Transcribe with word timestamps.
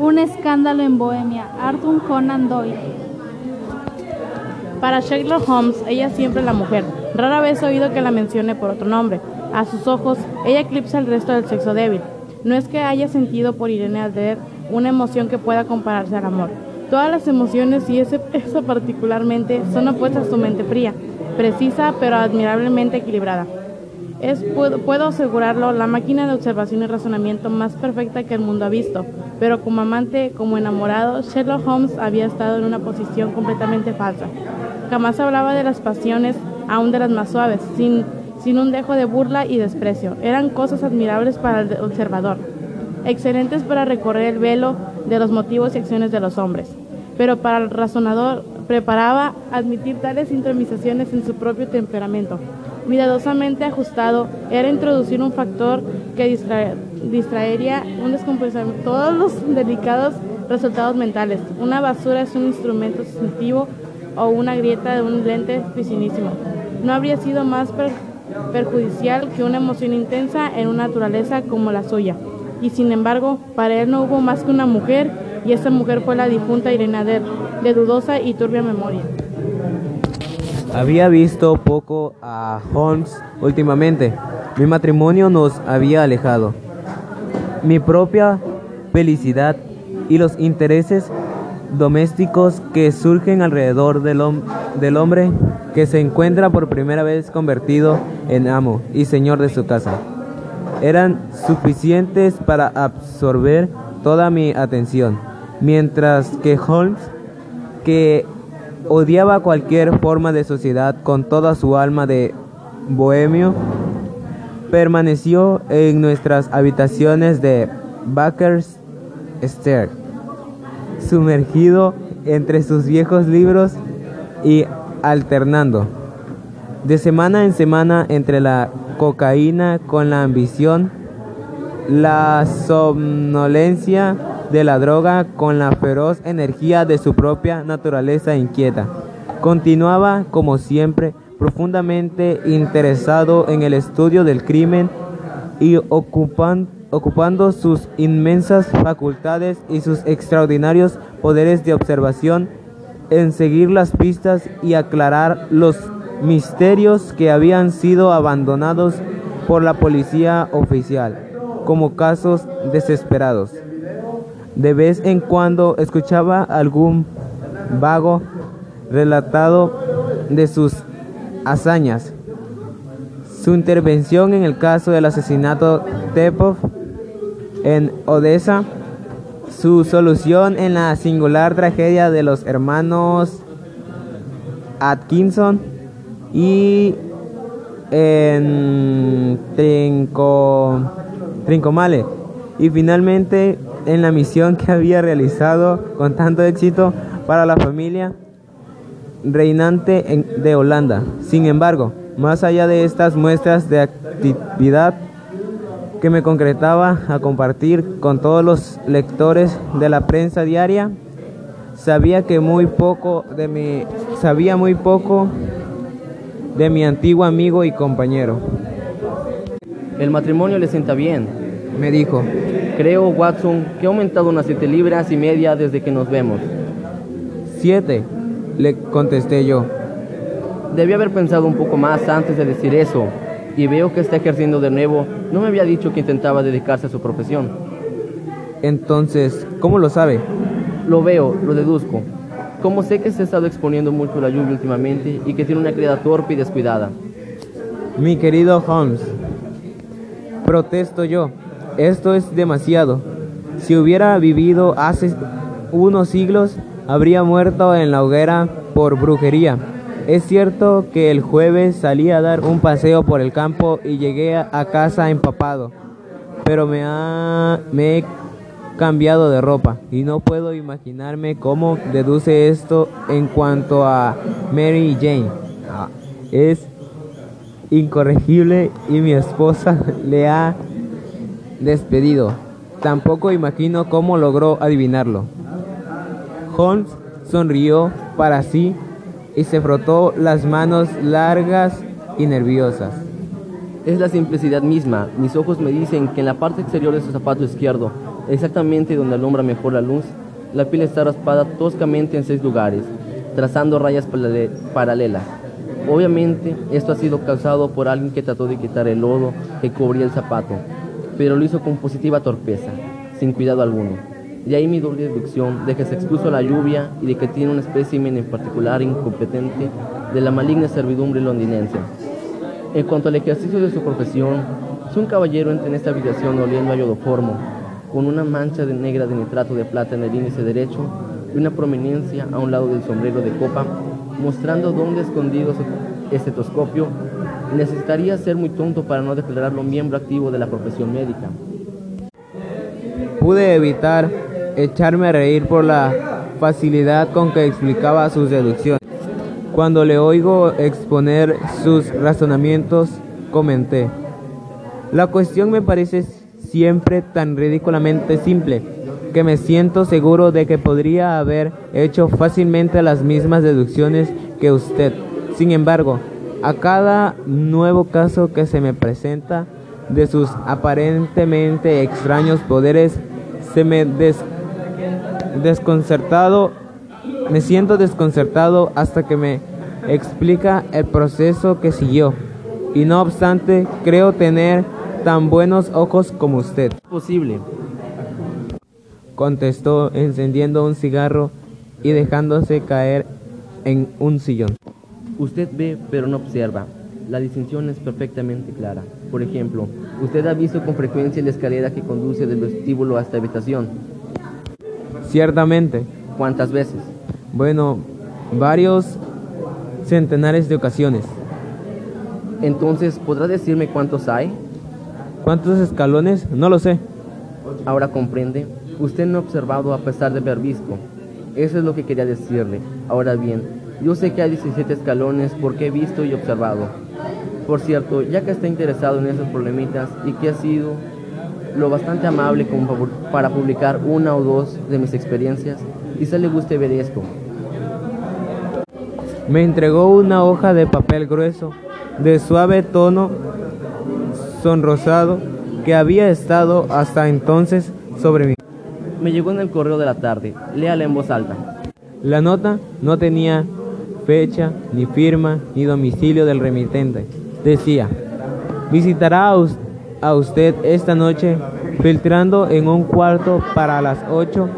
Un 0.00 0.18
escándalo 0.18 0.82
en 0.82 0.98
Bohemia. 0.98 1.48
Arthur 1.60 2.02
Conan 2.02 2.48
Doyle. 2.48 2.76
Para 4.80 5.00
Sherlock 5.00 5.48
Holmes, 5.48 5.82
ella 5.88 6.10
siempre 6.10 6.42
la 6.42 6.52
mujer. 6.52 6.84
Rara 7.14 7.40
vez 7.40 7.62
he 7.62 7.66
oído 7.66 7.92
que 7.92 8.02
la 8.02 8.10
mencione 8.10 8.54
por 8.54 8.70
otro 8.70 8.86
nombre. 8.86 9.20
A 9.54 9.64
sus 9.64 9.86
ojos, 9.86 10.18
ella 10.44 10.60
eclipsa 10.60 10.98
el 10.98 11.06
resto 11.06 11.32
del 11.32 11.46
sexo 11.46 11.72
débil. 11.72 12.02
No 12.44 12.54
es 12.54 12.68
que 12.68 12.80
haya 12.80 13.08
sentido 13.08 13.54
por 13.54 13.70
Irene 13.70 14.00
Adler 14.00 14.38
una 14.70 14.90
emoción 14.90 15.28
que 15.28 15.38
pueda 15.38 15.64
compararse 15.64 16.14
al 16.14 16.26
amor. 16.26 16.50
Todas 16.90 17.10
las 17.10 17.26
emociones, 17.26 17.88
y 17.88 17.98
ese, 17.98 18.20
esa 18.34 18.60
particularmente, 18.60 19.62
son 19.72 19.88
opuestas 19.88 20.26
a 20.26 20.30
su 20.30 20.36
mente 20.36 20.62
fría, 20.62 20.92
precisa 21.38 21.94
pero 21.98 22.16
admirablemente 22.16 22.98
equilibrada. 22.98 23.46
Puedo, 24.84 25.08
asegurarlo, 25.08 25.72
la 25.72 25.86
máquina 25.86 26.26
de 26.26 26.32
observación 26.32 26.82
y 26.82 26.86
razonamiento 26.86 27.50
más 27.50 27.74
perfecta 27.74 28.24
que 28.24 28.34
el 28.34 28.40
mundo 28.40 28.64
ha 28.64 28.70
visto, 28.70 29.04
pero 29.38 29.60
como 29.60 29.82
amante, 29.82 30.32
como 30.34 30.56
enamorado, 30.56 31.20
Sherlock 31.20 31.68
Holmes 31.68 31.98
había 31.98 32.24
estado 32.24 32.56
en 32.56 32.64
una 32.64 32.78
posición 32.78 33.32
completamente 33.32 33.92
falsa. 33.92 34.24
Jamás 34.88 35.20
hablaba 35.20 35.54
de 35.54 35.64
las 35.64 35.82
pasiones, 35.82 36.34
aún 36.66 36.92
de 36.92 36.98
las 36.98 37.10
más 37.10 37.28
suaves, 37.28 37.60
sin, 37.76 38.06
sin 38.42 38.58
un 38.58 38.72
dejo 38.72 38.94
de 38.94 39.04
burla 39.04 39.44
y 39.44 39.58
desprecio. 39.58 40.16
Eran 40.22 40.48
cosas 40.48 40.82
admirables 40.82 41.36
para 41.36 41.60
el 41.60 41.80
observador, 41.82 42.38
excelentes 43.04 43.62
para 43.64 43.84
recorrer 43.84 44.34
el 44.34 44.38
velo 44.38 44.76
de 45.06 45.18
los 45.18 45.30
motivos 45.30 45.74
y 45.74 45.78
acciones 45.78 46.10
de 46.10 46.20
los 46.20 46.38
hombres, 46.38 46.74
pero 47.18 47.36
para 47.36 47.58
el 47.58 47.68
razonador 47.68 48.44
preparaba 48.66 49.34
admitir 49.52 49.96
tales 49.96 50.32
intromisaciones 50.32 51.12
en 51.12 51.24
su 51.24 51.34
propio 51.34 51.68
temperamento 51.68 52.38
cuidadosamente 52.86 53.64
ajustado 53.64 54.28
era 54.50 54.68
introducir 54.68 55.20
un 55.20 55.32
factor 55.32 55.82
que 56.16 56.24
distra 56.24 56.74
distraería 57.02 57.84
un 58.02 58.12
descompensamiento, 58.12 58.82
todos 58.82 59.14
los 59.14 59.54
delicados 59.54 60.14
resultados 60.48 60.96
mentales. 60.96 61.40
Una 61.60 61.80
basura 61.80 62.22
es 62.22 62.34
un 62.34 62.46
instrumento 62.46 63.04
sustantivo 63.04 63.68
o 64.16 64.28
una 64.28 64.56
grieta 64.56 64.94
de 64.94 65.02
un 65.02 65.26
lente 65.26 65.62
finísimo. 65.74 66.30
No 66.82 66.92
habría 66.92 67.16
sido 67.16 67.44
más 67.44 67.70
per 67.72 67.90
perjudicial 68.52 69.28
que 69.30 69.44
una 69.44 69.58
emoción 69.58 69.92
intensa 69.92 70.50
en 70.54 70.68
una 70.68 70.88
naturaleza 70.88 71.42
como 71.42 71.72
la 71.72 71.84
suya. 71.84 72.16
Y 72.60 72.70
sin 72.70 72.90
embargo, 72.90 73.38
para 73.54 73.82
él 73.82 73.90
no 73.90 74.02
hubo 74.02 74.20
más 74.20 74.42
que 74.42 74.50
una 74.50 74.66
mujer, 74.66 75.10
y 75.44 75.52
esa 75.52 75.70
mujer 75.70 76.00
fue 76.00 76.16
la 76.16 76.28
difunta 76.28 76.72
Irene 76.72 77.04
de 77.04 77.74
dudosa 77.74 78.20
y 78.20 78.34
turbia 78.34 78.62
memoria. 78.62 79.02
Había 80.74 81.08
visto 81.08 81.56
poco 81.56 82.14
a 82.22 82.60
Holmes 82.72 83.16
últimamente. 83.40 84.12
Mi 84.56 84.66
matrimonio 84.66 85.30
nos 85.30 85.60
había 85.66 86.02
alejado. 86.02 86.54
Mi 87.62 87.78
propia 87.78 88.38
felicidad 88.92 89.56
y 90.08 90.18
los 90.18 90.38
intereses 90.38 91.10
domésticos 91.76 92.62
que 92.72 92.92
surgen 92.92 93.42
alrededor 93.42 94.02
del, 94.02 94.22
del, 94.80 94.96
hombre 94.96 95.30
que 95.74 95.86
se 95.86 96.00
encuentra 96.00 96.48
por 96.50 96.68
primera 96.68 97.02
vez 97.02 97.30
convertido 97.30 97.98
en 98.28 98.46
amo 98.46 98.82
y 98.94 99.04
señor 99.04 99.38
de 99.40 99.48
su 99.48 99.66
casa 99.66 99.98
eran 100.82 101.20
suficientes 101.46 102.34
para 102.34 102.68
absorber 102.68 103.68
toda 104.02 104.30
mi 104.30 104.52
atención, 104.52 105.18
mientras 105.60 106.28
que 106.42 106.58
Holmes, 106.58 107.00
que 107.84 108.26
odiaba 108.88 109.40
cualquier 109.40 109.98
forma 109.98 110.32
de 110.32 110.44
sociedad 110.44 110.96
con 111.02 111.24
toda 111.24 111.54
su 111.54 111.76
alma 111.76 112.06
de 112.06 112.34
bohemio, 112.88 113.54
permaneció 114.70 115.60
en 115.68 116.00
nuestras 116.00 116.48
habitaciones 116.52 117.40
de 117.40 117.68
Baker's 118.06 118.78
Stair, 119.42 119.88
sumergido 121.00 121.94
entre 122.24 122.62
sus 122.62 122.86
viejos 122.86 123.26
libros 123.26 123.72
y 124.44 124.64
alternando 125.02 125.86
de 126.86 126.98
semana 126.98 127.44
en 127.44 127.52
semana 127.52 128.06
entre 128.08 128.40
la 128.40 128.70
cocaína 128.96 129.80
con 129.86 130.08
la 130.08 130.22
ambición, 130.22 130.90
la 131.88 132.46
somnolencia 132.46 134.16
de 134.50 134.64
la 134.64 134.78
droga 134.78 135.26
con 135.36 135.58
la 135.58 135.72
feroz 135.72 136.20
energía 136.24 136.84
de 136.84 136.98
su 136.98 137.14
propia 137.14 137.64
naturaleza 137.64 138.36
inquieta. 138.36 138.86
Continuaba, 139.40 140.24
como 140.30 140.58
siempre, 140.58 141.14
profundamente 141.38 142.40
interesado 142.46 143.48
en 143.48 143.62
el 143.62 143.74
estudio 143.74 144.24
del 144.24 144.44
crimen 144.44 144.88
y 145.60 145.76
ocupan, 145.88 146.68
ocupando 146.90 147.52
sus 147.52 147.88
inmensas 147.96 148.66
facultades 148.66 149.58
y 149.68 149.80
sus 149.80 150.00
extraordinarios 150.06 150.98
poderes 151.22 151.64
de 151.64 151.74
observación 151.74 152.48
en 153.10 153.32
seguir 153.32 153.70
las 153.70 153.90
pistas 153.90 154.48
y 154.62 154.74
aclarar 154.74 155.48
los 155.50 155.76
misterios 156.22 157.12
que 157.12 157.30
habían 157.30 157.70
sido 157.70 158.12
abandonados 158.12 158.94
por 159.46 159.62
la 159.62 159.74
policía 159.74 160.48
oficial 160.52 161.26
como 161.66 161.96
casos 161.96 162.46
desesperados. 162.72 163.52
De 164.56 164.74
vez 164.74 165.00
en 165.04 165.20
cuando 165.20 165.76
escuchaba 165.78 166.42
algún 166.42 167.06
vago 167.80 168.22
relatado 168.90 169.80
de 170.30 170.46
sus 170.46 170.74
hazañas. 171.44 172.12
Su 173.42 173.54
intervención 173.54 174.34
en 174.34 174.42
el 174.42 174.58
caso 174.58 174.90
del 174.90 175.04
asesinato 175.04 175.84
Tepov 176.14 176.56
en 177.62 177.92
Odessa, 178.06 178.64
su 179.50 179.84
solución 179.84 180.58
en 180.58 180.74
la 180.74 180.96
singular 180.96 181.54
tragedia 181.54 182.10
de 182.10 182.22
los 182.22 182.44
hermanos 182.46 183.42
Atkinson 184.80 185.60
y 186.32 186.94
en 187.90 189.38
Trinco, 189.54 190.80
Trincomale 191.46 192.04
y 192.58 192.70
finalmente 192.70 193.58
en 193.86 194.02
la 194.02 194.12
misión 194.12 194.56
que 194.56 194.72
había 194.72 195.02
realizado 195.02 195.94
con 195.96 196.14
tanto 196.14 196.42
éxito 196.42 196.92
para 197.26 197.46
la 197.46 197.56
familia 197.56 198.12
reinante 199.24 200.24
de 200.42 200.54
Holanda. 200.54 201.02
Sin 201.22 201.46
embargo, 201.46 201.92
más 202.16 202.44
allá 202.44 202.66
de 202.66 202.84
estas 202.84 203.16
muestras 203.16 203.68
de 203.68 203.80
actividad 203.80 204.94
que 206.00 206.10
me 206.10 206.22
concretaba 206.22 207.00
a 207.08 207.18
compartir 207.18 207.98
con 208.00 208.20
todos 208.20 208.44
los 208.44 208.78
lectores 208.86 209.58
de 209.78 209.88
la 209.88 210.06
prensa 210.06 210.42
diaria, 210.42 210.90
sabía 211.74 212.22
que 212.22 212.40
muy 212.40 212.66
poco 212.66 213.24
de 213.36 213.48
mi 213.48 213.84
sabía 214.20 214.56
muy 214.56 214.74
poco 214.74 215.28
de 216.56 216.70
mi 216.70 216.84
antiguo 216.84 217.24
amigo 217.24 217.64
y 217.64 217.72
compañero. 217.72 218.38
El 219.98 220.10
matrimonio 220.10 220.58
le 220.58 220.68
sienta 220.68 220.94
bien, 220.94 221.26
me 221.78 221.90
dijo. 221.90 222.22
Creo, 222.76 223.08
Watson, 223.08 223.64
que 223.80 223.86
ha 223.86 223.88
aumentado 223.88 224.28
unas 224.28 224.44
siete 224.44 224.66
libras 224.66 225.10
y 225.10 225.16
media 225.16 225.56
desde 225.56 225.80
que 225.80 225.90
nos 225.90 226.10
vemos. 226.10 226.40
Siete, 227.58 228.02
le 228.58 228.74
contesté 228.74 229.46
yo. 229.46 229.64
Debí 230.74 230.92
haber 230.92 231.10
pensado 231.10 231.46
un 231.46 231.54
poco 231.54 231.78
más 231.78 232.06
antes 232.06 232.36
de 232.36 232.44
decir 232.44 232.74
eso, 232.74 233.06
y 233.56 233.66
veo 233.66 233.94
que 233.94 234.00
está 234.00 234.16
ejerciendo 234.16 234.60
de 234.60 234.70
nuevo. 234.70 235.06
No 235.32 235.40
me 235.40 235.46
había 235.46 235.64
dicho 235.64 235.94
que 235.94 236.00
intentaba 236.00 236.42
dedicarse 236.42 236.86
a 236.86 236.90
su 236.90 237.00
profesión. 237.00 237.48
Entonces, 238.60 239.46
¿cómo 239.60 239.78
lo 239.78 239.88
sabe? 239.88 240.20
Lo 240.86 241.02
veo, 241.02 241.34
lo 241.46 241.54
deduzco. 241.54 242.02
Como 242.60 242.82
sé 242.82 243.00
que 243.00 243.10
se 243.10 243.22
ha 243.22 243.24
estado 243.24 243.46
exponiendo 243.46 243.90
mucho 243.90 244.18
a 244.18 244.20
la 244.20 244.28
lluvia 244.28 244.52
últimamente 244.52 245.20
y 245.24 245.32
que 245.32 245.46
tiene 245.46 245.62
una 245.62 245.72
criada 245.72 246.02
torpe 246.02 246.34
y 246.34 246.36
descuidada. 246.36 246.90
Mi 247.96 248.16
querido 248.16 248.62
Holmes, 248.66 249.00
protesto 250.44 251.04
yo, 251.04 251.30
esto 251.78 252.14
es 252.14 252.34
demasiado. 252.34 253.00
Si 253.58 253.76
hubiera 253.76 254.18
vivido 254.18 254.74
hace 254.78 255.14
unos 255.72 256.08
siglos, 256.08 256.56
habría 256.86 257.22
muerto 257.22 257.74
en 257.74 257.90
la 257.90 258.02
hoguera 258.02 258.48
por 258.74 258.98
brujería. 258.98 259.58
Es 260.06 260.24
cierto 260.24 260.86
que 260.92 261.10
el 261.10 261.20
jueves 261.20 261.76
salí 261.76 262.10
a 262.10 262.20
dar 262.20 262.40
un 262.40 262.60
paseo 262.60 263.02
por 263.02 263.20
el 263.20 263.32
campo 263.32 263.80
y 263.84 263.98
llegué 263.98 264.36
a 264.36 264.64
casa 264.70 265.10
empapado, 265.10 265.72
pero 266.44 266.66
me, 266.66 266.82
ha, 266.84 267.58
me 267.72 267.98
he 267.98 268.04
cambiado 268.76 269.30
de 269.30 269.40
ropa 269.40 269.78
y 269.90 270.04
no 270.04 270.20
puedo 270.20 270.54
imaginarme 270.54 271.36
cómo 271.36 271.78
deduce 271.92 272.48
esto 272.48 272.88
en 273.08 273.26
cuanto 273.26 273.86
a 273.86 274.16
Mary 274.52 274.96
Jane. 275.00 275.30
Es 276.30 276.66
incorregible 277.70 278.70
y 278.88 279.00
mi 279.00 279.12
esposa 279.12 279.76
le 280.04 280.28
ha 280.28 280.54
despedido. 281.60 282.32
Tampoco 282.82 283.32
imagino 283.32 283.88
cómo 283.88 284.16
logró 284.16 284.58
adivinarlo. 284.60 285.24
Holmes 286.56 286.90
sonrió 287.30 287.90
para 288.16 288.42
sí 288.42 288.74
y 289.34 289.44
se 289.44 289.60
frotó 289.60 290.14
las 290.16 290.44
manos 290.44 290.88
largas 291.02 291.80
y 292.18 292.26
nerviosas. 292.26 292.92
Es 293.84 294.00
la 294.00 294.08
simplicidad 294.08 294.62
misma. 294.62 295.08
Mis 295.18 295.36
ojos 295.36 295.60
me 295.60 295.70
dicen 295.70 296.08
que 296.08 296.20
en 296.20 296.26
la 296.26 296.34
parte 296.34 296.62
exterior 296.62 296.94
de 296.94 297.00
su 297.00 297.12
zapato 297.12 297.44
izquierdo 297.44 297.90
exactamente 298.28 298.96
donde 298.96 299.14
alumbra 299.14 299.42
mejor 299.42 299.72
la 299.72 299.80
luz, 299.80 300.04
la 300.52 300.64
piel 300.64 300.82
está 300.82 301.04
raspada 301.04 301.44
toscamente 301.44 302.16
en 302.16 302.24
seis 302.24 302.42
lugares, 302.42 302.82
trazando 303.34 303.78
rayas 303.78 304.06
paralelas. 304.72 305.22
Obviamente, 305.88 306.56
esto 306.72 306.92
ha 306.92 306.96
sido 306.96 307.20
causado 307.20 307.70
por 307.70 307.86
alguien 307.88 308.12
que 308.12 308.22
trató 308.22 308.46
de 308.46 308.56
quitar 308.56 308.88
el 308.88 309.00
lodo 309.00 309.32
que 309.60 309.70
cubría 309.70 310.04
el 310.04 310.10
zapato, 310.10 310.54
pero 311.16 311.36
lo 311.36 311.44
hizo 311.44 311.60
con 311.60 311.76
positiva 311.76 312.20
torpeza, 312.20 312.70
sin 313.18 313.32
cuidado 313.32 313.62
alguno. 313.62 313.96
Y 314.46 314.54
ahí 314.54 314.68
mi 314.68 314.78
doble 314.78 315.08
deducción 315.08 315.66
de 315.66 315.74
que 315.74 315.84
se 315.84 315.94
expuso 315.94 316.28
a 316.28 316.30
la 316.30 316.42
lluvia 316.42 316.90
y 317.02 317.06
de 317.06 317.16
que 317.16 317.26
tiene 317.26 317.52
un 317.52 317.58
espécimen 317.58 318.16
en 318.16 318.26
particular 318.26 318.80
incompetente 318.80 319.68
de 320.14 320.20
la 320.20 320.30
maligna 320.30 320.68
servidumbre 320.68 321.20
londinense. 321.20 321.78
En 322.74 322.86
cuanto 322.86 323.08
al 323.08 323.16
ejercicio 323.16 323.58
de 323.58 323.70
su 323.70 323.80
profesión, 323.80 324.36
si 324.92 325.00
un 325.00 325.06
caballero 325.06 325.50
entra 325.50 325.66
en 325.66 325.74
esta 325.74 325.90
habitación 325.90 326.38
oliendo 326.38 326.72
a 326.72 326.76
yodoformo, 326.76 327.36
con 327.92 328.06
una 328.06 328.24
mancha 328.24 328.66
de 328.66 328.74
negra 328.74 329.06
de 329.06 329.14
nitrato 329.14 329.54
de 329.54 329.64
plata 329.64 329.94
en 329.94 330.04
el 330.04 330.14
índice 330.14 330.42
derecho 330.44 330.78
y 331.34 331.38
una 331.38 331.50
prominencia 331.50 332.28
a 332.30 332.38
un 332.38 332.50
lado 332.50 332.68
del 332.68 332.82
sombrero 332.82 333.20
de 333.20 333.30
copa, 333.30 333.64
mostrando 334.22 334.72
dónde 334.72 335.00
escondido 335.00 335.54
su 335.54 335.62
estetoscopio, 336.14 336.86
necesitaría 337.54 338.16
ser 338.18 338.36
muy 338.36 338.48
tonto 338.50 338.84
para 338.84 339.02
no 339.02 339.14
declararlo 339.14 339.62
miembro 339.62 339.96
activo 339.96 340.30
de 340.30 340.38
la 340.38 340.46
profesión 340.46 340.92
médica. 340.92 341.28
Pude 343.20 343.54
evitar 343.54 344.10
echarme 344.56 345.08
a 345.08 345.12
reír 345.12 345.46
por 345.46 345.64
la 345.64 345.92
facilidad 346.38 347.12
con 347.12 347.32
que 347.32 347.46
explicaba 347.46 348.08
sus 348.10 348.30
deducciones. 348.30 348.80
Cuando 349.54 349.84
le 349.84 349.98
oigo 349.98 350.52
exponer 350.52 351.36
sus 351.62 351.92
razonamientos, 351.94 352.90
comenté, 353.30 353.88
la 354.92 355.06
cuestión 355.08 355.50
me 355.50 355.62
parece 355.62 356.04
siempre 356.38 357.02
tan 357.02 357.36
ridículamente 357.36 358.18
simple 358.18 358.62
que 359.12 359.24
me 359.24 359.38
siento 359.38 359.86
seguro 359.86 360.30
de 360.30 360.46
que 360.46 360.58
podría 360.58 361.18
haber 361.18 361.52
hecho 361.72 362.08
fácilmente 362.08 362.82
las 362.82 363.02
mismas 363.02 363.42
deducciones 363.42 364.10
que 364.38 364.52
usted. 364.52 364.92
Sin 365.36 365.52
embargo, 365.52 366.00
a 366.42 366.54
cada 366.54 367.14
nuevo 367.26 367.84
caso 367.84 368.32
que 368.32 368.46
se 368.46 368.60
me 368.60 368.74
presenta 368.74 369.46
de 369.88 370.06
sus 370.06 370.30
aparentemente 370.46 371.82
extraños 371.82 372.40
poderes, 372.40 372.98
se 373.54 373.64
me 373.64 373.84
desconcertado, 375.42 376.52
me 377.30 377.40
siento 377.40 377.76
desconcertado 377.76 378.72
hasta 378.74 379.06
que 379.06 379.16
me 379.16 379.40
explica 379.88 380.64
el 380.72 380.86
proceso 380.86 381.60
que 381.60 381.72
siguió. 381.72 382.14
Y 382.74 382.84
no 382.84 383.00
obstante, 383.00 383.66
creo 383.84 384.12
tener 384.12 384.64
tan 385.04 385.30
buenos 385.30 385.70
ojos 385.72 386.12
como 386.12 386.38
usted. 386.38 386.72
Posible. 386.90 387.38
Contestó 389.14 389.90
encendiendo 389.94 390.66
un 390.66 390.74
cigarro 390.74 391.30
y 391.82 391.92
dejándose 391.92 392.60
caer 392.62 393.06
en 393.64 393.88
un 393.98 394.18
sillón. 394.18 394.56
Usted 395.18 395.48
ve 395.52 395.78
pero 395.90 396.06
no 396.06 396.18
observa. 396.18 396.66
La 397.08 397.20
distinción 397.20 397.70
es 397.70 397.78
perfectamente 397.78 398.52
clara. 398.52 398.82
Por 399.10 399.22
ejemplo, 399.22 399.68
usted 400.02 400.26
ha 400.26 400.34
visto 400.34 400.64
con 400.64 400.74
frecuencia 400.74 401.22
la 401.22 401.30
escalera 401.30 401.70
que 401.70 401.80
conduce 401.80 402.26
del 402.26 402.40
vestíbulo 402.40 402.96
a 402.96 403.02
esta 403.02 403.16
habitación. 403.18 403.68
Ciertamente. 405.08 405.84
¿Cuántas 406.16 406.50
veces? 406.50 406.80
Bueno, 407.32 407.78
varios 408.38 408.96
centenares 409.84 410.48
de 410.48 410.56
ocasiones. 410.56 411.04
Entonces, 412.42 412.98
¿podrá 412.98 413.26
decirme 413.28 413.68
cuántos 413.68 414.08
hay? 414.08 414.30
¿Cuántos 415.24 415.58
escalones? 415.60 416.30
No 416.30 416.48
lo 416.48 416.58
sé. 416.58 416.78
Ahora 417.64 417.88
comprende. 417.88 418.46
Usted 418.78 419.06
no 419.06 419.18
ha 419.18 419.20
observado 419.20 419.72
a 419.72 419.78
pesar 419.78 420.12
de 420.12 420.18
haber 420.18 420.38
visto. 420.38 420.76
Eso 421.34 421.58
es 421.58 421.64
lo 421.64 421.74
que 421.74 421.84
quería 421.84 422.04
decirle. 422.04 422.60
Ahora 422.88 423.14
bien, 423.14 423.42
yo 423.82 423.94
sé 423.94 424.12
que 424.12 424.22
hay 424.22 424.30
17 424.30 424.72
escalones 424.72 425.32
porque 425.40 425.66
he 425.66 425.70
visto 425.70 426.04
y 426.04 426.14
observado. 426.14 426.68
Por 427.46 427.60
cierto, 427.60 428.02
ya 428.02 428.22
que 428.22 428.30
está 428.30 428.48
interesado 428.48 428.98
en 428.98 429.06
esos 429.06 429.28
problemitas 429.28 429.90
y 430.04 430.12
que 430.12 430.30
ha 430.30 430.34
sido 430.34 430.72
lo 431.56 431.70
bastante 431.70 432.06
amable 432.06 432.46
como 432.46 432.88
para 433.12 433.30
publicar 433.30 433.80
una 433.84 434.14
o 434.14 434.22
dos 434.22 434.58
de 434.68 434.78
mis 434.78 434.94
experiencias, 434.94 435.60
quizá 435.98 436.18
le 436.18 436.28
guste 436.28 436.58
ver 436.58 436.72
esto. 436.72 437.02
Me 439.28 439.42
entregó 439.42 439.88
una 439.88 440.24
hoja 440.24 440.54
de 440.54 440.66
papel 440.66 441.06
grueso, 441.06 441.52
de 441.98 442.18
suave 442.18 442.62
tono 442.62 443.10
sonrosado 444.42 445.18
que 445.64 445.74
había 445.74 446.08
estado 446.10 446.66
hasta 446.70 447.08
entonces 447.08 447.72
sobre 448.00 448.28
mí. 448.28 448.34
Me 449.02 449.12
llegó 449.12 449.30
en 449.30 449.40
el 449.40 449.50
correo 449.50 449.78
de 449.78 449.86
la 449.86 449.94
tarde. 449.94 450.34
Léala 450.54 450.84
en 450.84 450.94
voz 450.94 451.10
alta. 451.10 451.34
La 452.02 452.20
nota 452.20 452.58
no 452.82 452.98
tenía 452.98 453.44
fecha, 454.06 454.52
ni 454.72 454.86
firma, 454.86 455.40
ni 455.54 455.64
domicilio 455.64 456.24
del 456.24 456.40
remitente. 456.40 457.04
Decía, 457.44 457.88
visitará 458.70 459.30
a, 459.30 460.14
usted 460.14 460.54
esta 460.64 460.94
noche, 460.94 461.36
filtrando 461.82 462.48
en 462.48 462.68
un 462.68 462.84
cuarto 462.84 463.42
para 463.54 463.82
las 463.82 463.98
ocho, 464.10 464.48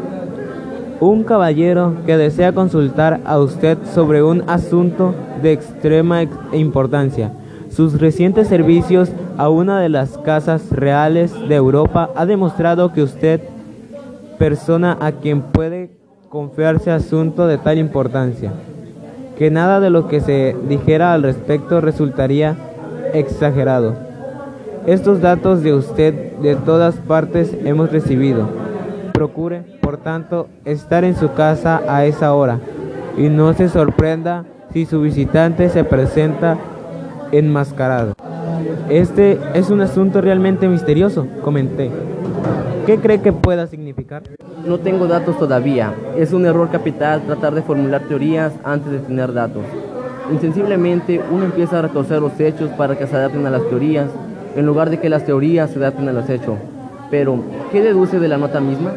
un 0.99 1.23
caballero 1.23 1.95
que 2.05 2.17
desea 2.17 2.53
consultar 2.53 3.21
a 3.25 3.39
usted 3.39 3.77
sobre 3.93 4.21
un 4.21 4.43
asunto 4.47 5.15
de 5.41 5.53
extrema 5.53 6.23
importancia. 6.51 7.31
Sus 7.69 7.99
recientes 7.99 8.47
servicios 8.47 9.09
a 9.37 9.49
una 9.49 9.79
de 9.79 9.89
las 9.89 10.17
casas 10.17 10.69
reales 10.71 11.33
de 11.47 11.55
Europa 11.55 12.09
ha 12.15 12.25
demostrado 12.25 12.91
que 12.91 13.03
usted, 13.03 13.41
persona 14.37 14.97
a 14.99 15.13
quien 15.13 15.41
puede 15.41 15.91
confiarse 16.29 16.91
asunto 16.91 17.47
de 17.47 17.57
tal 17.57 17.77
importancia, 17.77 18.51
que 19.39 19.49
nada 19.49 19.79
de 19.79 19.89
lo 19.89 20.09
que 20.09 20.19
se 20.19 20.53
dijera 20.67 21.13
al 21.13 21.23
respecto 21.23 21.79
resultaría 21.79 22.57
exagerado. 23.13 23.95
Estos 24.85 25.21
datos 25.21 25.63
de 25.63 25.73
usted 25.73 26.33
de 26.39 26.57
todas 26.57 26.95
partes 26.95 27.55
hemos 27.63 27.89
recibido. 27.89 28.49
Procure, 29.13 29.61
por 29.81 29.95
tanto, 29.95 30.49
estar 30.65 31.05
en 31.05 31.15
su 31.15 31.31
casa 31.35 31.81
a 31.87 32.03
esa 32.03 32.33
hora 32.33 32.59
y 33.17 33.29
no 33.29 33.53
se 33.53 33.69
sorprenda 33.69 34.43
si 34.73 34.85
su 34.85 35.01
visitante 35.01 35.69
se 35.69 35.85
presenta 35.85 36.57
enmascarado. 37.31 38.15
Este 38.89 39.39
es 39.53 39.69
un 39.69 39.79
asunto 39.79 40.19
realmente 40.19 40.67
misterioso, 40.67 41.27
comenté. 41.45 41.89
¿Qué 42.89 42.97
cree 42.97 43.21
que 43.21 43.31
pueda 43.31 43.67
significar? 43.67 44.23
No 44.65 44.79
tengo 44.79 45.05
datos 45.05 45.37
todavía. 45.37 45.93
Es 46.17 46.33
un 46.33 46.47
error 46.47 46.71
capital 46.71 47.21
tratar 47.21 47.53
de 47.53 47.61
formular 47.61 48.01
teorías 48.07 48.51
antes 48.63 48.91
de 48.91 48.97
tener 48.97 49.31
datos. 49.31 49.61
Insensiblemente 50.31 51.21
uno 51.29 51.45
empieza 51.45 51.77
a 51.77 51.81
retorcer 51.83 52.19
los 52.19 52.39
hechos 52.39 52.71
para 52.71 52.97
que 52.97 53.05
se 53.05 53.15
adapten 53.15 53.45
a 53.45 53.51
las 53.51 53.61
teorías, 53.69 54.09
en 54.55 54.65
lugar 54.65 54.89
de 54.89 54.99
que 54.99 55.07
las 55.07 55.23
teorías 55.23 55.69
se 55.69 55.77
adapten 55.77 56.09
a 56.09 56.13
los 56.13 56.27
hechos. 56.31 56.57
Pero, 57.11 57.43
¿qué 57.71 57.83
deduce 57.83 58.19
de 58.19 58.27
la 58.27 58.39
nota 58.39 58.59
misma? 58.59 58.93